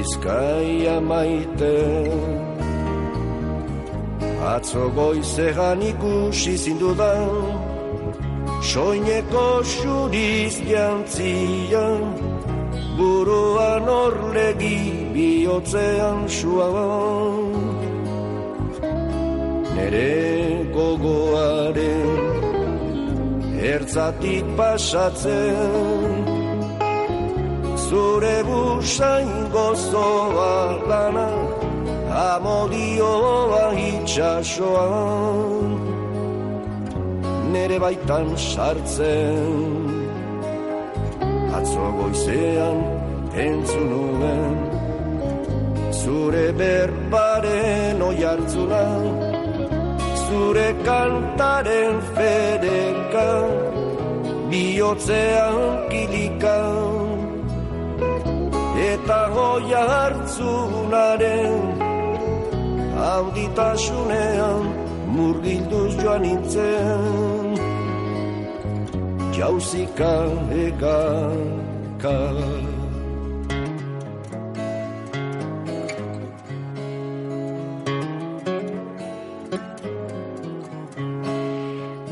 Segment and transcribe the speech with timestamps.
[0.00, 1.76] Bizkaia maite.
[4.52, 7.34] Atzo goizean ikusi zindudan
[8.70, 12.04] Soineko xuriz jantzian
[12.96, 14.80] Buruan orlegi
[15.12, 17.52] bihotzean suaban.
[19.76, 20.16] Nere
[20.72, 22.20] gogoaren
[23.74, 26.29] Ertzatik pasatzen
[27.90, 30.52] zure busain gozoa
[30.90, 31.28] lana
[32.26, 35.72] amodioa itxasoan
[37.52, 39.50] nere baitan sartzen
[41.58, 42.78] atzo goizean
[43.46, 44.54] entzunuen
[46.00, 48.86] zure berbaren oi hartzuna
[50.24, 53.28] zure kantaren federka
[54.50, 57.09] bihotzean kilikan
[58.80, 61.60] eta goia hartzunaren
[63.12, 64.62] auditasunean
[65.14, 67.48] murgilduz joan nintzen.
[69.36, 70.14] Jauzika
[70.66, 70.98] eka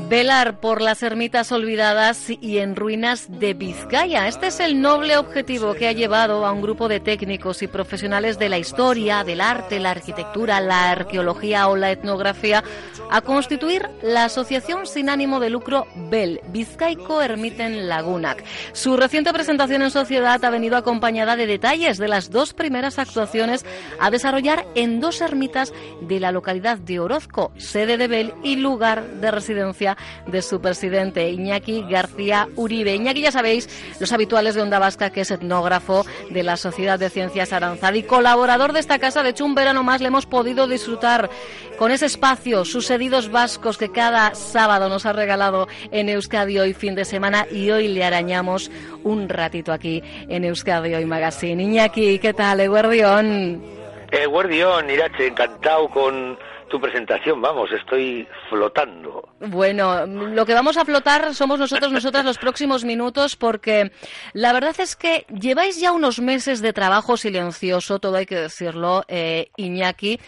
[0.08, 4.26] Velar por las ermitas olvidadas y en ruinas de Vizcaya.
[4.26, 8.38] Este es el noble objetivo que ha llevado a un grupo de técnicos y profesionales
[8.38, 12.64] de la historia, del arte, la arquitectura, la arqueología o la etnografía
[13.10, 18.42] a constituir la asociación sin ánimo de lucro BEL, Vizcaico Ermiten Lagunac.
[18.72, 23.66] Su reciente presentación en sociedad ha venido acompañada de detalles de las dos primeras actuaciones
[24.00, 29.04] a desarrollar en dos ermitas de la localidad de Orozco, sede de BEL y lugar
[29.04, 32.94] de residencia de su presidente Iñaki García Uribe.
[32.94, 33.68] Iñaki, ya sabéis,
[34.00, 38.02] los habituales de Onda Vasca, que es etnógrafo de la Sociedad de Ciencias Aranzad y
[38.02, 39.22] colaborador de esta casa.
[39.22, 41.30] De hecho, un verano más le hemos podido disfrutar
[41.78, 46.94] con ese espacio, sucedidos vascos que cada sábado nos ha regalado en Euskadi Hoy fin
[46.94, 48.70] de semana y hoy le arañamos
[49.04, 51.62] un ratito aquí en Euskadi Hoy Magazine.
[51.62, 53.62] Iñaki, ¿qué tal, Eguardión?
[54.10, 56.38] Eguardión, Irache, encantado con
[56.68, 59.28] tu presentación, vamos, estoy flotando.
[59.40, 63.92] Bueno, lo que vamos a flotar somos nosotros, nosotras los próximos minutos, porque
[64.32, 69.04] la verdad es que lleváis ya unos meses de trabajo silencioso, todo hay que decirlo,
[69.08, 70.20] eh, Iñaki,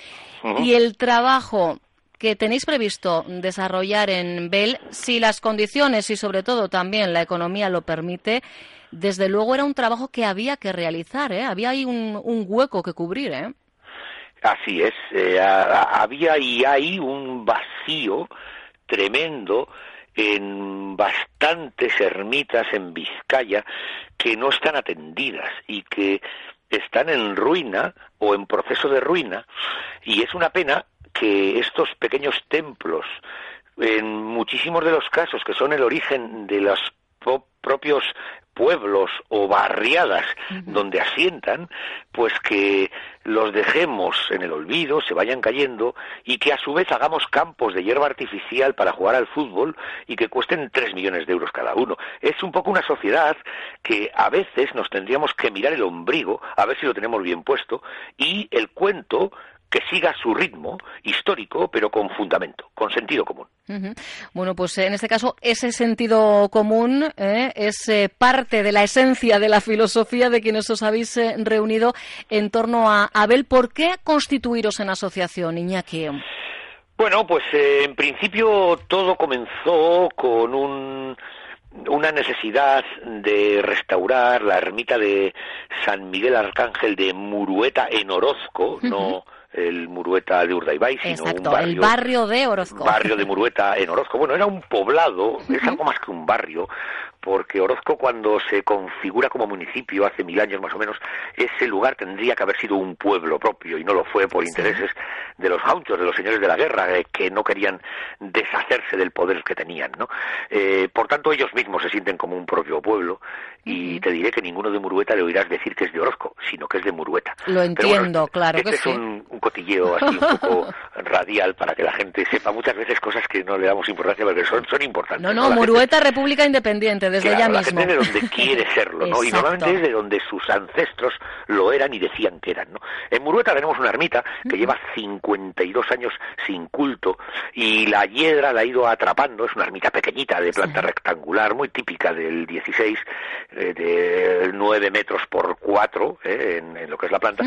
[0.63, 1.79] y el trabajo
[2.19, 7.71] que tenéis previsto desarrollar en Bell, si las condiciones y sobre todo también la economía
[7.71, 8.43] lo permite,
[8.91, 11.45] desde luego era un trabajo que había que realizar, ¿eh?
[11.45, 13.33] había ahí un, un hueco que cubrir.
[13.33, 13.55] ¿eh?
[14.43, 18.27] Así es, eh, había y hay un vacío
[18.87, 19.69] tremendo
[20.15, 23.65] en bastantes ermitas en Vizcaya
[24.17, 26.21] que no están atendidas y que
[26.71, 29.47] están en ruina o en proceso de ruina.
[30.05, 33.07] Y es una pena que estos pequeños templos
[33.79, 36.79] en muchísimos de los casos que son el origen de los
[37.61, 38.05] propios
[38.61, 40.27] pueblos o barriadas
[40.67, 41.71] donde asientan,
[42.13, 42.91] pues que
[43.25, 45.95] los dejemos en el olvido, se vayan cayendo
[46.25, 49.75] y que a su vez hagamos campos de hierba artificial para jugar al fútbol
[50.07, 51.97] y que cuesten tres millones de euros cada uno.
[52.21, 53.35] Es un poco una sociedad
[53.83, 57.43] que a veces nos tendríamos que mirar el ombligo a ver si lo tenemos bien
[57.43, 57.83] puesto
[58.19, 59.33] y el cuento
[59.71, 63.47] que siga su ritmo histórico, pero con fundamento, con sentido común.
[64.35, 67.53] Bueno, pues en este caso ese sentido común ¿eh?
[67.55, 71.95] es eh, parte de la esencia de la filosofía de quienes os habéis eh, reunido
[72.29, 73.45] en torno a Abel.
[73.45, 76.09] ¿Por qué constituiros en asociación, Iñaki?
[76.99, 81.17] Bueno, pues en principio todo comenzó con un
[81.89, 85.33] una necesidad de restaurar la ermita de
[85.85, 91.73] San Miguel Arcángel de Murueta en Orozco, no el Murueta de Urdaibai, sino un barrio,
[91.73, 92.85] el barrio de Orozco.
[92.85, 94.19] Barrio de Murueta en Orozco.
[94.19, 96.69] Bueno, era un poblado, es algo más que un barrio,
[97.21, 100.97] porque Orozco cuando se configura como municipio hace mil años más o menos,
[101.37, 104.91] ese lugar tendría que haber sido un pueblo propio y no lo fue por intereses
[105.37, 107.81] de los gauchos, de los señores de la guerra, eh, que no querían
[108.19, 110.09] deshacerse del poder que tenían, ¿no?
[110.49, 113.21] Eh, por tanto, ellos mismos se sienten como un propio pueblo
[113.65, 116.67] y te diré que ninguno de Murueta le oirás decir que es de Orozco, sino
[116.67, 117.35] que es de Murueta.
[117.47, 121.93] Lo entiendo, claro este que es un, cotilleo así un poco radial para que la
[121.93, 125.23] gente sepa muchas veces cosas que no le damos importancia porque son, son importantes.
[125.23, 127.55] No, no, Murueta, República Independiente, desde ya mismo.
[127.55, 129.23] La gente de donde quiere serlo, ¿no?
[129.23, 131.15] y normalmente es de donde sus ancestros
[131.47, 132.81] lo eran y decían que eran, ¿no?
[133.11, 136.13] En Murueta tenemos una ermita que lleva 52 años
[136.47, 137.19] sin culto
[137.55, 141.69] y la hiedra la ha ido atrapando, es una ermita pequeñita de planta rectangular, muy
[141.69, 142.99] típica del 16,
[143.53, 147.45] eh, de 9 metros por 4 eh, en, lo que es la planta.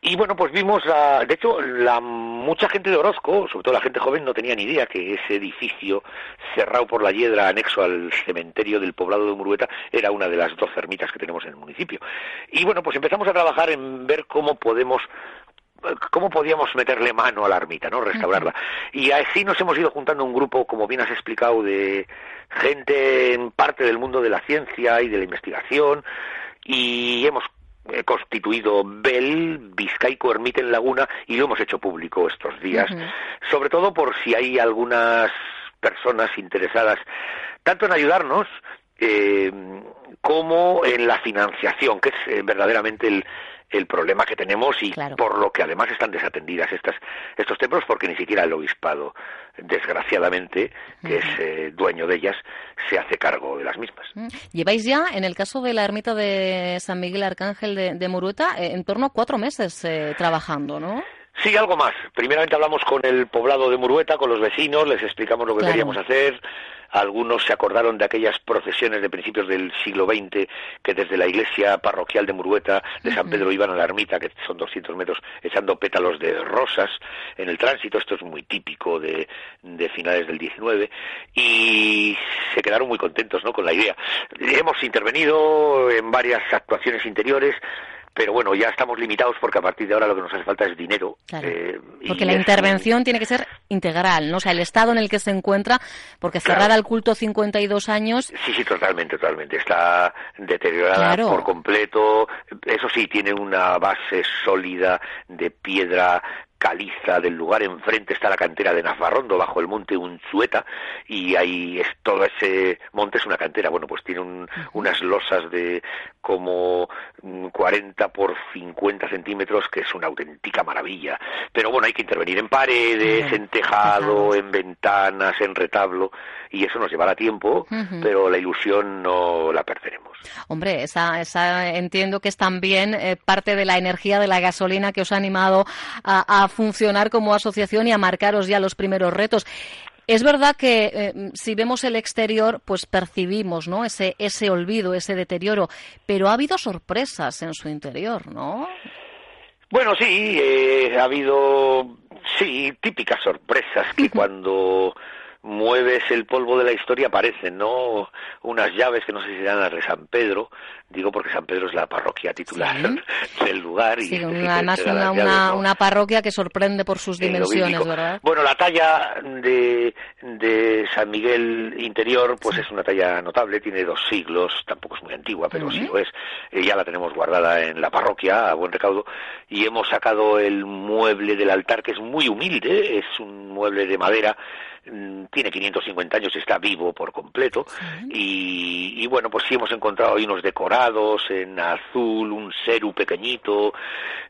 [0.00, 2.00] Y bueno, pues vimos, la, de hecho, la
[2.36, 5.36] mucha gente de Orozco, sobre todo la gente joven, no tenía ni idea que ese
[5.36, 6.02] edificio
[6.54, 10.56] cerrado por la hiedra anexo al cementerio del poblado de Murueta era una de las
[10.56, 12.00] dos ermitas que tenemos en el municipio.
[12.52, 15.02] Y bueno, pues empezamos a trabajar en ver cómo podemos
[16.10, 18.00] cómo podíamos meterle mano a la ermita, ¿no?
[18.00, 18.54] Restaurarla.
[18.92, 22.06] Y así nos hemos ido juntando un grupo, como bien has explicado, de
[22.50, 26.04] gente en parte del mundo de la ciencia y de la investigación
[26.66, 27.44] y hemos
[28.04, 32.88] constituido Bell, Vizcaico, Ermita Laguna y lo hemos hecho público estos días,
[33.50, 35.30] sobre todo por si hay algunas
[35.80, 36.98] personas interesadas
[37.62, 38.46] tanto en ayudarnos
[38.98, 39.50] eh,
[40.20, 43.24] como en la financiación, que es eh, verdaderamente el,
[43.70, 46.94] el problema que tenemos y por lo que además están desatendidas estas,
[47.36, 49.14] estos templos porque ni siquiera el obispado,
[49.58, 50.70] desgraciadamente,
[51.04, 52.36] que es eh, dueño de ellas,
[52.88, 54.06] se hace cargo de las mismas.
[54.52, 58.72] Lleváis ya, en el caso de la ermita de San Miguel Arcángel de, Murueta, eh,
[58.72, 61.02] en torno a cuatro meses eh, trabajando, ¿no?
[61.42, 61.92] Sí, algo más.
[62.14, 65.96] Primeramente hablamos con el poblado de Murueta, con los vecinos, les explicamos lo que queríamos
[65.96, 66.40] hacer,
[66.90, 70.48] algunos se acordaron de aquellas procesiones de principios del siglo XX
[70.82, 74.30] que desde la iglesia parroquial de Murueta de San Pedro iban a la ermita, que
[74.46, 76.90] son 200 metros, echando pétalos de rosas
[77.36, 77.98] en el tránsito.
[77.98, 79.28] Esto es muy típico de,
[79.62, 80.90] de finales del XIX
[81.34, 82.16] y
[82.54, 83.52] se quedaron muy contentos ¿no?
[83.52, 83.96] con la idea.
[84.38, 87.54] Hemos intervenido en varias actuaciones interiores
[88.16, 90.64] pero bueno, ya estamos limitados porque a partir de ahora lo que nos hace falta
[90.64, 91.18] es dinero.
[91.34, 91.78] Eh,
[92.08, 94.38] porque la intervención tiene que ser integral, ¿no?
[94.38, 95.78] O sea, el estado en el que se encuentra,
[96.18, 98.32] porque cerrada el culto 52 años...
[98.46, 99.58] Sí, sí, totalmente, totalmente.
[99.58, 102.26] Está deteriorada por completo.
[102.64, 104.98] Eso sí, tiene una base sólida
[105.28, 106.22] de piedra
[106.58, 110.64] caliza del lugar enfrente está la cantera de Nafarrondo bajo el monte Unzueta
[111.06, 113.70] y ahí es todo ese monte es una cantera.
[113.70, 115.82] Bueno pues tiene unas losas de
[116.20, 116.88] como
[117.52, 121.18] 40 por 50 centímetros que es una auténtica maravilla.
[121.52, 126.10] Pero bueno hay que intervenir en paredes en tejado en ventanas en retablo
[126.50, 127.66] y eso nos llevará tiempo
[128.02, 130.12] pero la ilusión no la perderemos
[130.48, 134.92] hombre esa, esa entiendo que es también eh, parte de la energía de la gasolina
[134.92, 135.64] que os ha animado
[136.04, 139.46] a funcionar como asociación y a marcaros ya los primeros retos.
[140.06, 143.84] Es verdad que eh, si vemos el exterior, pues percibimos, ¿no?
[143.84, 145.68] Ese, ese olvido, ese deterioro,
[146.06, 148.68] pero ha habido sorpresas en su interior, ¿no?
[149.68, 151.96] Bueno, sí, eh, ha habido,
[152.38, 154.94] sí, típicas sorpresas que cuando
[155.46, 158.10] mueves el polvo de la historia aparecen, ¿no?
[158.42, 160.50] Unas llaves que no sé si dan las de San Pedro,
[160.90, 162.76] digo porque San Pedro es la parroquia titular
[163.44, 164.00] del lugar.
[164.00, 168.20] y además una, una, parroquia que sorprende por sus dimensiones, ¿verdad?
[168.22, 174.00] Bueno, la talla de, de San Miguel interior, pues es una talla notable, tiene dos
[174.10, 176.08] siglos, tampoco es muy antigua, pero sí lo es.
[176.50, 179.06] Eh, ya la tenemos guardada en la parroquia a buen recaudo
[179.48, 183.96] y hemos sacado el mueble del altar que es muy humilde, es un mueble de
[183.96, 184.36] madera
[185.30, 187.66] tiene 550 años, está vivo por completo.
[188.08, 193.72] Y, bueno, pues sí hemos encontrado ahí unos decorados en azul, un ceru pequeñito,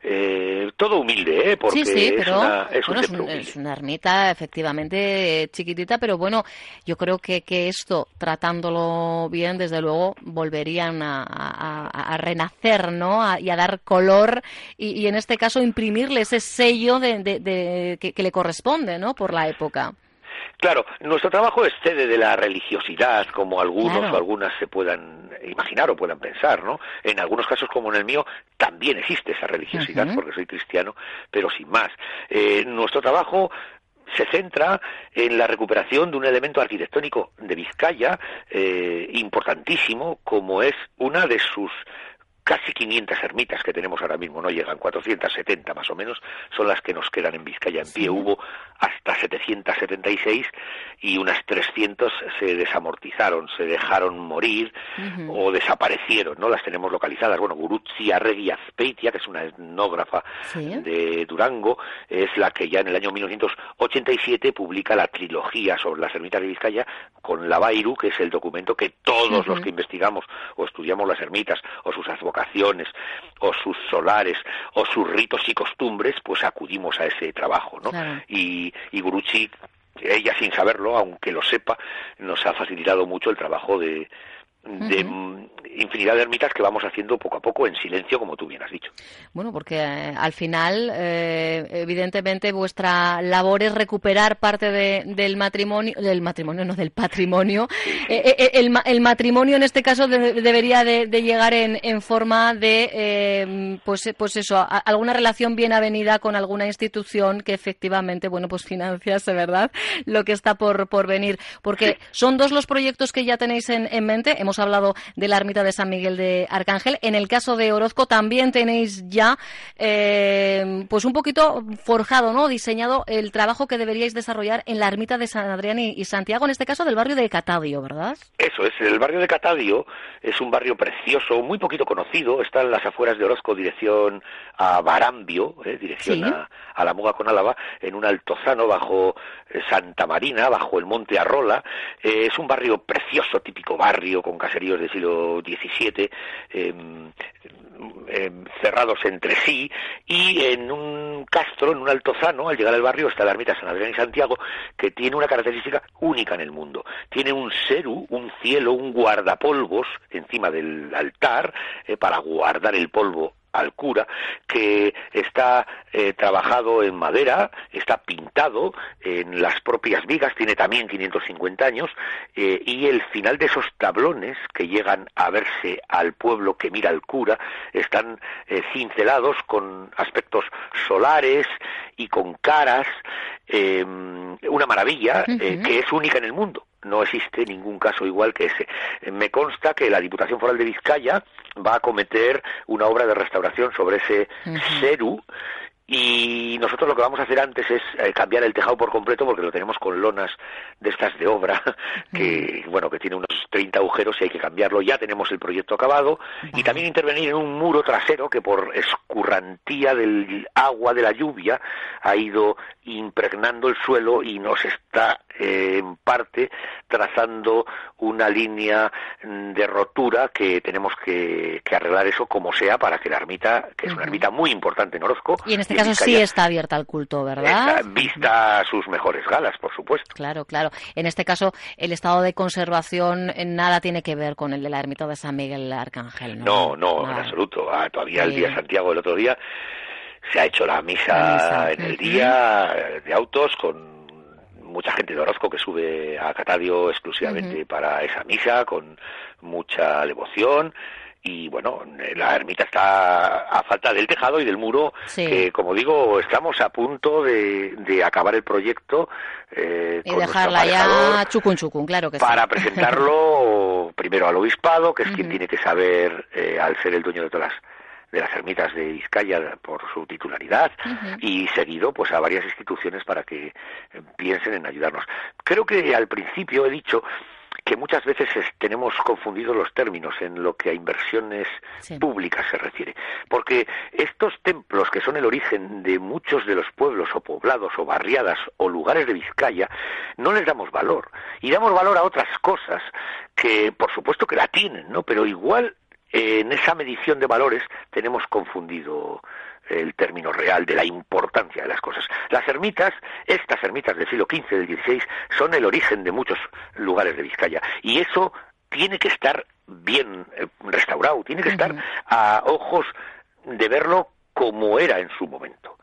[0.03, 1.57] eh, todo humilde, ¿eh?
[1.57, 6.43] Porque es, una, es, una ermita efectivamente chiquitita, pero bueno,
[6.85, 13.21] yo creo que, que esto, tratándolo bien, desde luego, volverían a, renacer, ¿no?
[13.39, 14.41] y a dar color
[14.77, 19.13] y, en este caso imprimirle ese sello de, que, que le corresponde, ¿no?
[19.13, 19.93] Por la época.
[20.57, 25.95] Claro, nuestro trabajo excede de la religiosidad, como algunos o algunas se puedan imaginar o
[25.95, 26.79] puedan pensar, ¿no?
[27.03, 28.25] En algunos casos, como en el mío,
[28.57, 30.95] también existe esa religiosidad, porque soy cristiano,
[31.29, 31.89] pero sin más.
[32.29, 33.51] Eh, nuestro trabajo
[34.15, 34.79] se centra
[35.13, 41.39] en la recuperación de un elemento arquitectónico de Vizcaya eh, importantísimo, como es una de
[41.39, 41.71] sus
[42.47, 46.17] casi 500 ermitas que tenemos ahora mismo, no llegan, 470 más o menos,
[46.55, 47.81] son las que nos quedan en Vizcaya.
[47.81, 48.39] En pie hubo
[48.79, 50.47] hasta 776
[51.01, 54.73] y unas 300 se desamortizaron, se dejaron morir
[55.27, 56.47] o desaparecieron, ¿no?
[56.47, 57.37] Las tenemos localizadas.
[57.37, 60.23] Bueno, Gurutzi Arregui Azpeitia, que es una etnógrafa
[60.55, 61.77] de Durango,
[62.07, 66.47] es la que ya en el año 1987 publica la trilogía sobre las ermitas de
[66.47, 66.87] Vizcaya
[67.21, 70.23] con la Bairu, que es el documento que todos los que investigamos
[70.55, 72.36] o estudiamos las ermitas o sus advocaciones
[73.39, 74.37] o sus solares
[74.73, 77.91] o sus ritos y costumbres, pues acudimos a ese trabajo, ¿no?
[78.27, 79.49] Y, y Guruchi,
[80.01, 81.77] ella sin saberlo, aunque lo sepa,
[82.19, 84.09] nos ha facilitado mucho el trabajo de,
[84.67, 85.03] de
[85.77, 88.71] infinidad de ermitas que vamos haciendo poco a poco en silencio, como tú bien has
[88.71, 88.91] dicho.
[89.33, 96.21] Bueno, porque eh, al final, eh, evidentemente, vuestra labor es recuperar parte del matrimonio, del
[96.21, 97.67] matrimonio, no del patrimonio.
[98.09, 104.35] Eh, el, matrimonio, en este caso, debería de, llegar en, en, forma de, pues, pues
[104.37, 109.71] eso, alguna relación bien avenida con alguna institución que efectivamente, bueno, pues financiase, ¿verdad?
[110.05, 111.37] Lo que está por, por venir.
[111.61, 114.41] Porque son dos los proyectos que ya tenéis en, en mente.
[114.41, 116.97] Hemos hablado de la ermita de San Miguel de Arcángel.
[117.01, 119.37] En el caso de Orozco también tenéis ya,
[119.77, 122.47] eh, pues un poquito forjado, ¿no?
[122.47, 126.51] Diseñado el trabajo que deberíais desarrollar en la ermita de San Adrián y, Santiago, en
[126.51, 128.17] este caso del barrio de Catadio, ¿verdad?
[128.37, 129.85] Eso es, el barrio de Catadio
[130.21, 134.23] es un barrio precioso, muy poquito conocido, está en las afueras de Orozco, dirección
[134.57, 139.15] a Barambio, eh, dirección a, la Muga con Álava, en un altozano bajo
[139.49, 141.63] eh, Santa Marina, bajo el monte Arrola.
[142.01, 146.09] es un barrio precioso, típico barrio con caseríos del siglo XVII,
[146.49, 147.11] em,
[148.07, 149.69] em, cerrados entre sí,
[150.05, 153.69] y en un castro, en un altozano, al llegar al barrio, está la ermita San
[153.69, 154.37] Adrián y Santiago,
[154.77, 156.85] que tiene una característica única en el mundo.
[157.09, 161.53] Tiene un seru, un cielo, un guardapolvos encima del altar,
[161.85, 164.07] eh, para guardar el polvo al cura,
[164.47, 171.65] que está eh, trabajado en madera, está pintado en las propias vigas, tiene también 550
[171.65, 171.89] años,
[172.35, 176.89] eh, y el final de esos tablones que llegan a verse al pueblo que mira
[176.89, 177.39] al cura
[177.73, 180.45] están eh, cincelados con aspectos
[180.87, 181.47] solares
[181.95, 182.87] y con caras,
[183.49, 188.67] una maravilla que es única en el mundo no existe ningún caso igual que ese.
[189.11, 191.23] Me consta que la Diputación Foral de Vizcaya
[191.65, 194.27] va a cometer una obra de restauración sobre ese
[194.79, 195.21] Seru
[195.89, 199.25] y nosotros lo que vamos a hacer antes es eh, cambiar el tejado por completo
[199.25, 200.29] porque lo tenemos con lonas
[200.81, 201.63] de estas de obra
[202.13, 204.81] que bueno que tiene unos 30 agujeros y hay que cambiarlo.
[204.81, 206.19] Ya tenemos el proyecto acabado
[206.53, 211.61] y también intervenir en un muro trasero que por escurrantía del agua de la lluvia
[212.01, 216.49] ha ido impregnando el suelo y nos está eh, en parte
[216.87, 217.65] trazando
[217.97, 218.91] una línea
[219.23, 223.93] de rotura que tenemos que, arreglar eso como sea para que la ermita que es
[223.93, 227.23] una ermita muy importante en Orozco y en este caso sí está abierta al culto,
[227.23, 227.83] ¿verdad?
[227.85, 230.13] vista sus mejores galas, por supuesto.
[230.13, 230.69] Claro, claro.
[230.95, 234.79] En este caso, el estado de conservación nada tiene que ver con el de la
[234.79, 236.75] ermita de San Miguel Arcángel, ¿no?
[236.75, 237.69] No, no, en absoluto.
[237.71, 239.37] Ah, todavía el día Santiago, el otro día,
[240.31, 242.73] se ha hecho la misa, en el día
[243.05, 243.96] de autos con
[244.67, 248.99] mucha gente de Orozco que sube a Catadio exclusivamente para esa misa, con
[249.41, 250.73] mucha devoción.
[251.23, 251.83] Y bueno,
[252.15, 256.69] la ermita está a falta del tejado y del muro, que como digo, estamos a
[256.69, 259.09] punto de, de acabar el proyecto.
[259.51, 265.11] Eh, y dejarla ya chucun chucun, claro que Para presentarlo primero al obispado, que es
[265.11, 267.61] quien tiene que saber, eh, al ser el dueño de todas las
[268.11, 270.71] de las ermitas de Vizcaya por su titularidad
[271.19, 273.53] y seguido pues a varias instituciones para que
[274.17, 275.05] piensen en ayudarnos.
[275.43, 277.03] Creo que al principio he dicho
[277.67, 281.47] que muchas veces tenemos confundidos los términos en lo que a inversiones
[281.99, 282.95] públicas se refiere.
[283.27, 287.83] Porque estos templos, que son el origen de muchos de los pueblos o poblados o
[287.83, 289.69] barriadas o lugares de Vizcaya,
[290.15, 291.11] no les damos valor.
[291.41, 292.81] Y damos valor a otras cosas
[293.35, 295.03] que, por supuesto, que la tienen, ¿no?
[295.03, 295.75] Pero igual
[296.11, 299.21] en esa medición de valores tenemos confundido
[299.69, 302.05] el término real de la importancia de las cosas.
[302.29, 302.93] Las ermitas,
[303.25, 305.01] estas ermitas del siglo XV, del XVI,
[305.37, 306.39] son el origen de muchos
[306.75, 307.61] lugares de Vizcaya.
[307.81, 308.31] Y eso
[308.69, 312.85] tiene que estar bien eh, restaurado, tiene que estar a ojos
[313.45, 315.76] de verlo como era en su momento.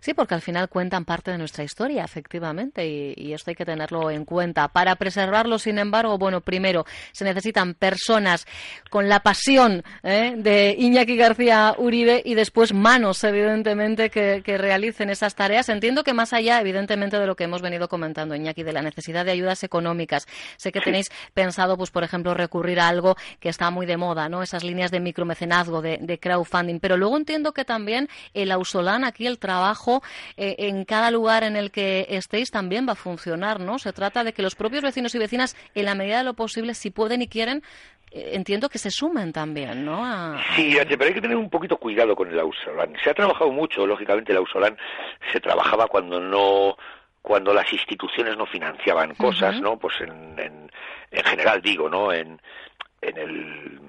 [0.00, 4.10] Sí, porque al final cuentan parte de nuestra historia, efectivamente, y, esto hay que tenerlo
[4.10, 4.68] en cuenta.
[4.68, 8.46] Para preservarlo, sin embargo, bueno, primero se necesitan personas
[8.90, 10.34] con la pasión ¿eh?
[10.36, 15.68] de Iñaki García Uribe y después manos, evidentemente, que, realicen esas tareas.
[15.70, 19.24] Entiendo que más allá, evidentemente, de lo que hemos venido comentando, Iñaki, de la necesidad
[19.24, 23.70] de ayudas económicas, sé que tenéis pensado, pues, por ejemplo, recurrir a algo que está
[23.70, 24.42] muy de moda, ¿no?
[24.42, 29.26] Esas líneas de micromecenazgo, de, de crowdfunding, pero luego entiendo que también el Ausolán aquí
[29.26, 30.02] el trabajo
[30.36, 33.78] eh, en cada lugar en el que estéis también va a funcionar, ¿no?
[33.78, 36.74] Se trata de que los propios vecinos y vecinas, en la medida de lo posible,
[36.74, 37.62] si pueden y quieren,
[38.10, 40.36] eh, entiendo que se sumen también, ¿no?
[40.54, 42.94] Sí, pero hay que tener un poquito cuidado con el Ausolán.
[43.02, 44.76] Se ha trabajado mucho, lógicamente el Ausolán
[45.32, 46.76] se trabajaba cuando no
[47.22, 49.78] cuando las instituciones no financiaban cosas, ¿no?
[49.78, 50.70] Pues en, en,
[51.12, 52.12] en general digo, ¿no?
[52.12, 52.40] En,
[53.00, 53.80] en el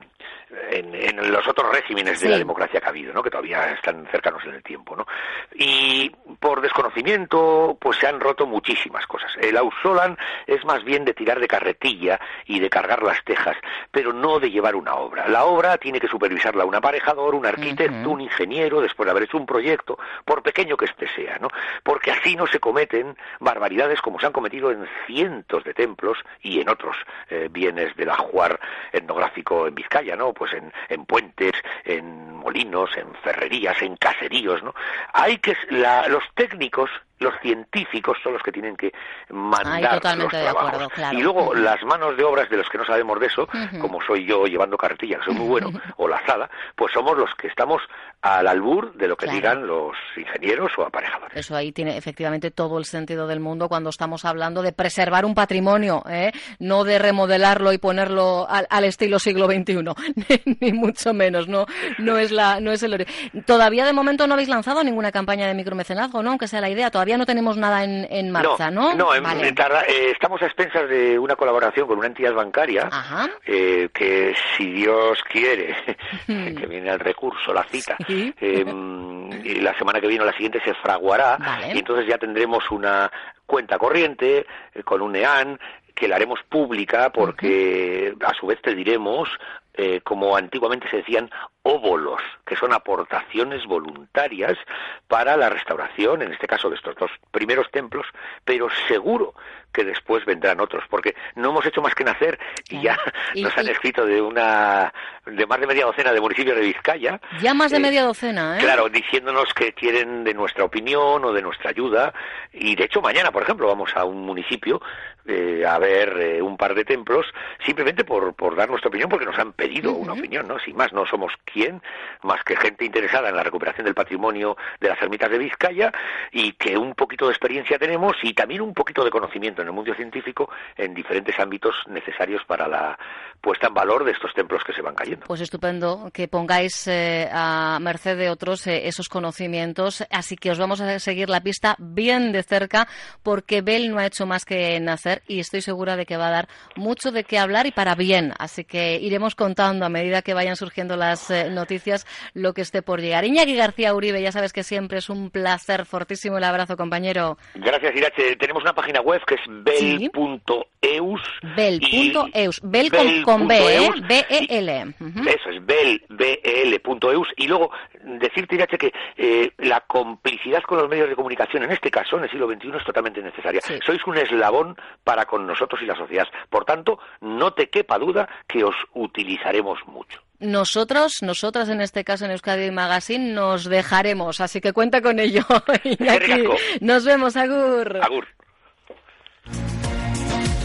[0.71, 3.23] en, los otros regímenes de la democracia que ha habido, ¿no?
[3.23, 4.95] que todavía están cercanos en el tiempo.
[4.95, 5.05] ¿no?
[5.53, 6.09] Y
[6.39, 9.31] por desconocimiento, pues se han roto muchísimas cosas.
[9.41, 13.57] El Ausolan es más bien de tirar de carretilla y de cargar las tejas,
[13.91, 15.27] pero no de llevar una obra.
[15.27, 19.37] La obra tiene que supervisarla un aparejador, un arquitecto, un ingeniero, después de haber hecho
[19.37, 21.47] un proyecto, por pequeño que éste sea, ¿no?
[21.83, 26.59] Porque así no se cometen barbaridades como se han cometido en cientos de templos y
[26.59, 26.95] en otros
[27.29, 28.59] eh, bienes del ajuar
[28.91, 30.33] etnográfico en Vizcaya, ¿no?
[30.33, 31.53] Pues en, en puentes,
[31.85, 34.73] en molinos, en ferrerías, en caseríos, ¿no?
[35.13, 36.89] Hay que los técnicos
[37.23, 38.91] los científicos son los que tienen que
[39.29, 40.91] mandar los trabajos.
[41.11, 43.47] Y luego las manos de obras de los que no sabemos de eso,
[43.79, 47.33] como soy yo llevando carretilla, que soy muy bueno, o la sala, pues somos los
[47.35, 47.81] que estamos
[48.21, 51.35] al albur de lo que digan los ingenieros o aparejadores.
[51.35, 55.35] Eso ahí tiene efectivamente todo el sentido del mundo cuando estamos hablando de preservar un
[55.35, 56.31] patrimonio, ¿eh?
[56.59, 59.83] no de remodelarlo y ponerlo al, estilo siglo XXI,
[60.61, 61.65] ni mucho menos, no,
[61.97, 62.93] no es la, no es el
[63.45, 66.29] Todavía de momento no habéis lanzado ninguna campaña de micromecenazgo, ¿no?
[66.29, 68.93] Aunque sea la idea, todavía no tenemos nada en, en marcha, ¿no?
[68.95, 72.89] No, eh, estamos a expensas de una colaboración con una entidad bancaria
[73.45, 75.75] eh, que, si Dios quiere,
[76.27, 80.61] que viene al recurso, la cita, em, y la semana que viene o la siguiente
[80.63, 81.37] se fraguará
[81.73, 83.11] y entonces ya tendremos una
[83.45, 85.59] cuenta corriente eh, con un EAN
[85.93, 89.29] que la haremos pública porque a su vez te diremos
[89.75, 91.31] eh, como antiguamente se decían,
[91.63, 94.55] óbolos, que son aportaciones voluntarias
[95.07, 98.05] para la restauración, en este caso de estos dos primeros templos,
[98.45, 99.33] pero seguro
[99.73, 102.39] que después vendrán otros, porque no hemos hecho más que nacer
[102.69, 102.97] y ya
[103.35, 104.93] nos han escrito de una
[105.25, 107.19] de más de media docena de municipios de Vizcaya.
[107.41, 108.61] Ya más de eh, media docena, ¿eh?
[108.61, 112.13] Claro, diciéndonos que quieren de nuestra opinión o de nuestra ayuda.
[112.51, 114.81] Y de hecho mañana, por ejemplo, vamos a un municipio
[115.25, 117.25] eh, a ver eh, un par de templos,
[117.65, 120.59] simplemente por, por dar nuestra opinión, porque nos han pedido una opinión, ¿no?
[120.59, 121.81] Sin más, no somos quién,
[122.23, 125.93] más que gente interesada en la recuperación del patrimonio de las ermitas de Vizcaya
[126.33, 129.73] y que un poquito de experiencia tenemos y también un poquito de conocimiento en el
[129.73, 132.97] mundo científico en diferentes ámbitos necesarios para la
[133.41, 135.25] puesta en valor de estos templos que se van cayendo.
[135.27, 140.57] Pues estupendo que pongáis eh, a merced de otros eh, esos conocimientos, así que os
[140.57, 142.87] vamos a seguir la pista bien de cerca
[143.21, 146.31] porque Bell no ha hecho más que nacer y estoy segura de que va a
[146.31, 150.33] dar mucho de qué hablar y para bien, así que iremos contando a medida que
[150.33, 153.25] vayan surgiendo las eh, noticias lo que esté por llegar.
[153.25, 157.37] Iñaki García Uribe, ya sabes que siempre es un placer, fortísimo el abrazo, compañero.
[157.55, 158.35] Gracias, Irache.
[158.37, 161.21] Tenemos una página web que es bel.eus.
[161.55, 162.61] Bel.eus.
[162.63, 163.89] Bel con, con B, ¿eh?
[164.07, 164.93] B-E-L.
[165.27, 167.27] Eso es, bel.eus.
[167.37, 167.71] Y luego
[168.03, 172.23] decirte, Irache, que eh, la complicidad con los medios de comunicación, en este caso, en
[172.23, 173.61] el siglo XXI, es totalmente necesaria.
[173.85, 176.27] Sois un eslabón para con nosotros y la sociedad.
[176.49, 182.25] Por tanto, no te quepa duda que os utilizaremos mucho nosotros, nosotras en este caso
[182.25, 185.43] en Euskadi Magazine, nos dejaremos, así que cuenta con ello.
[186.81, 187.99] Nos vemos, Agur.
[188.01, 188.27] Agur.